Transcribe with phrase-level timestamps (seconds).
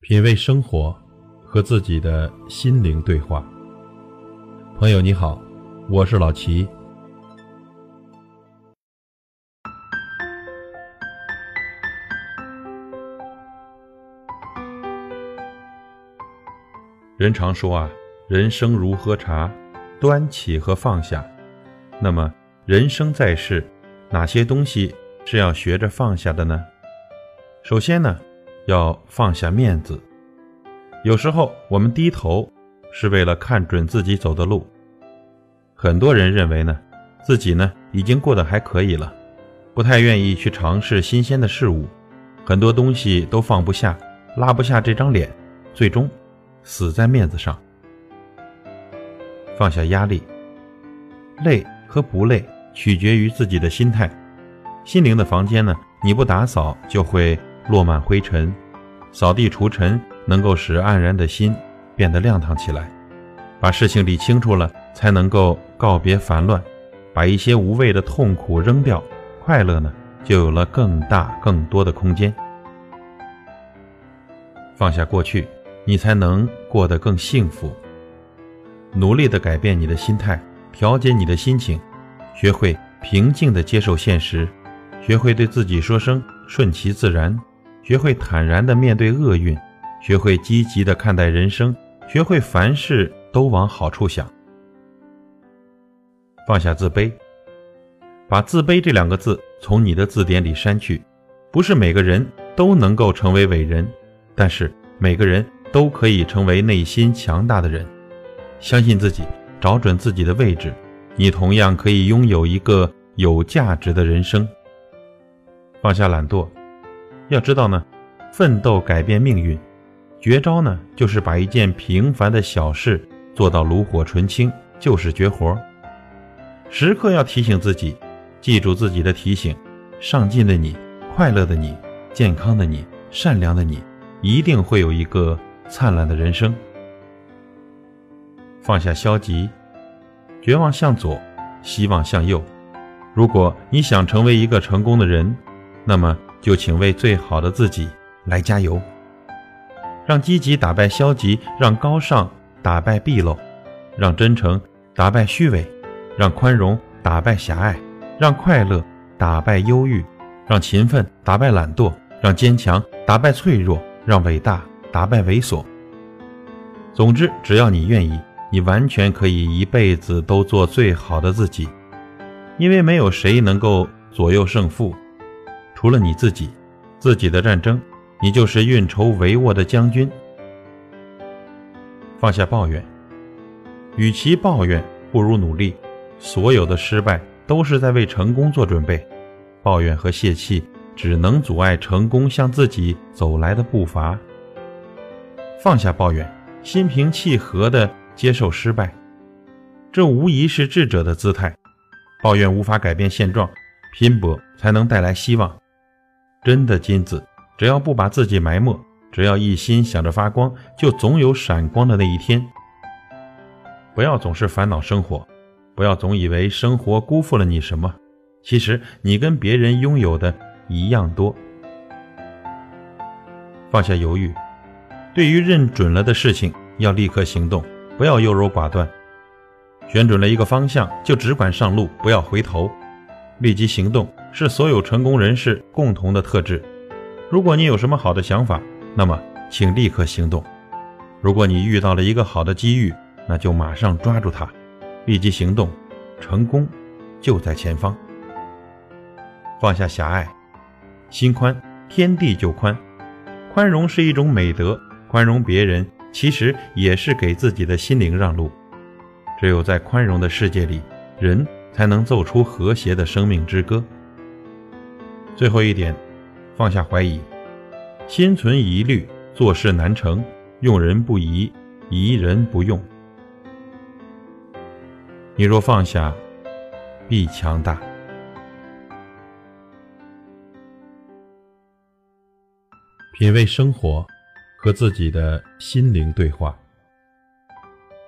[0.00, 0.96] 品味生活，
[1.44, 3.44] 和自己的心灵对话。
[4.78, 5.42] 朋友你好，
[5.88, 6.68] 我是老齐。
[17.16, 17.90] 人常说啊，
[18.28, 19.50] 人生如喝茶，
[19.98, 21.26] 端起和放下。
[21.98, 22.32] 那么，
[22.64, 23.66] 人生在世，
[24.10, 24.94] 哪些东西
[25.24, 26.64] 是要学着放下的呢？
[27.64, 28.20] 首先呢？
[28.66, 30.00] 要放下面子。
[31.04, 32.50] 有时候我们低头
[32.92, 34.66] 是为了看准自己走的路。
[35.74, 36.78] 很多人认为呢，
[37.24, 39.12] 自己呢已经过得还可以了，
[39.74, 41.86] 不太愿意去尝试新鲜的事物，
[42.44, 43.96] 很多东西都放不下，
[44.36, 45.30] 拉不下这张脸，
[45.72, 46.08] 最终
[46.62, 47.56] 死在面子上。
[49.56, 50.22] 放下压力，
[51.44, 52.44] 累和不累
[52.74, 54.10] 取决于自己的心态。
[54.84, 57.38] 心灵的房间呢，你不打扫就会。
[57.68, 58.54] 落满灰尘，
[59.12, 61.54] 扫地除尘能够使黯然的心
[61.94, 62.90] 变得亮堂起来。
[63.58, 66.62] 把事情理清楚了，才能够告别烦乱，
[67.14, 69.02] 把一些无谓的痛苦扔掉，
[69.42, 69.92] 快乐呢
[70.22, 72.32] 就有了更大更多的空间。
[74.76, 75.48] 放下过去，
[75.86, 77.74] 你才能过得更幸福。
[78.92, 81.80] 努力的改变你的心态，调节你的心情，
[82.34, 84.46] 学会平静的接受现实，
[85.00, 87.34] 学会对自己说声顺其自然。
[87.86, 89.56] 学会坦然地面对厄运，
[90.02, 91.72] 学会积极地看待人生，
[92.08, 94.28] 学会凡事都往好处想，
[96.48, 97.12] 放下自卑，
[98.28, 101.00] 把自卑这两个字从你的字典里删去。
[101.52, 102.26] 不是每个人
[102.56, 103.86] 都能够成为伟人，
[104.34, 107.86] 但是每个人都可以成为内心强大的人。
[108.58, 109.22] 相信自己，
[109.60, 110.74] 找准自己的位置，
[111.14, 114.46] 你同样可以拥有一个有价值的人生。
[115.80, 116.48] 放下懒惰。
[117.28, 117.84] 要知道呢，
[118.32, 119.58] 奋斗改变命运，
[120.20, 125.58] 绝招呢就是把一件平凡的小事做到炉火纯青，就是绝活。
[126.70, 127.96] 时刻要提醒自己，
[128.40, 129.56] 记住自己的提醒：
[129.98, 130.76] 上进的你，
[131.16, 131.76] 快乐的你，
[132.12, 133.82] 健康的你，善良的你，
[134.22, 135.36] 一定会有一个
[135.68, 136.54] 灿烂的人生。
[138.60, 139.48] 放下消极，
[140.40, 141.20] 绝望向左，
[141.62, 142.40] 希望向右。
[143.14, 145.36] 如果你想成为一个成功的人，
[145.84, 146.16] 那么。
[146.40, 147.88] 就请为最好的自己
[148.24, 148.80] 来加油，
[150.06, 152.30] 让积极打败消极，让高尚
[152.62, 153.36] 打败鄙陋，
[153.96, 154.60] 让真诚
[154.94, 155.66] 打败虚伪，
[156.16, 157.76] 让宽容打败狭隘，
[158.18, 158.84] 让快乐
[159.18, 160.04] 打败忧郁，
[160.46, 165.64] 让勤奋打败懒惰，让坚强打败脆弱，让伟大打败猥琐。
[166.92, 168.18] 总之，只要你愿意，
[168.50, 171.68] 你完全可以一辈子都做最好的自己，
[172.58, 174.94] 因为没有谁能够左右胜负。
[175.86, 176.50] 除了你自己，
[176.98, 177.80] 自己的战争，
[178.20, 180.10] 你就是运筹帷幄的将军。
[182.18, 182.84] 放下抱怨，
[183.96, 184.82] 与其抱怨，
[185.12, 185.76] 不如努力。
[186.18, 189.06] 所有的失败都是在为成功做准备，
[189.62, 190.64] 抱怨和泄气
[190.96, 194.18] 只能阻碍成功向自己走来的步伐。
[195.62, 196.28] 放下抱怨，
[196.64, 198.92] 心平气和地接受失败，
[199.92, 201.54] 这无疑是智者的姿态。
[202.24, 203.48] 抱怨无法改变现状，
[203.96, 205.56] 拼搏才能带来希望。
[206.44, 207.24] 真的金子，
[207.58, 208.78] 只要不把自己埋没，
[209.10, 212.44] 只要一心想着发光，就总有闪光的那一天。
[213.94, 215.26] 不要总是烦恼生活，
[215.74, 217.94] 不要总以为生活辜负了你什么，
[218.42, 220.34] 其实你跟别人拥有的
[220.68, 221.34] 一样多。
[223.70, 224.32] 放下犹豫，
[225.14, 227.64] 对于认准了的事情，要立刻行动，
[227.98, 228.88] 不要优柔寡断。
[229.88, 232.70] 选准了一个方向，就只管上路，不要回头，
[233.38, 234.08] 立即行动。
[234.38, 236.62] 是所有成功人士共同的特质。
[237.30, 238.60] 如果你有什么好的想法，
[238.94, 240.42] 那么请立刻行动；
[241.22, 242.92] 如果你遇到了一个好的机遇，
[243.26, 244.46] 那就马上抓住它，
[245.06, 245.70] 立即行动，
[246.20, 246.68] 成功
[247.18, 247.96] 就在前方。
[249.58, 250.28] 放下狭隘，
[251.08, 251.58] 心宽，
[251.88, 252.76] 天地就宽。
[253.54, 258.52] 宽容是一种美德，宽容别人其实也是给自己的心灵让路。
[259.40, 260.82] 只有在宽容的世界里，
[261.18, 261.46] 人
[261.76, 263.84] 才能奏出和谐的生命之歌。
[265.36, 265.94] 最后一点，
[266.56, 267.20] 放下怀疑，
[268.08, 270.24] 心存疑虑，做事难成，
[270.60, 271.52] 用人不疑，
[271.90, 272.82] 疑人不用。
[275.34, 276.14] 你若放下，
[277.10, 277.78] 必强大。
[283.18, 284.06] 品味生活，
[284.56, 286.58] 和自己的心灵对话。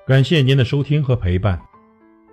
[0.07, 1.68] 感谢您的收听和陪伴。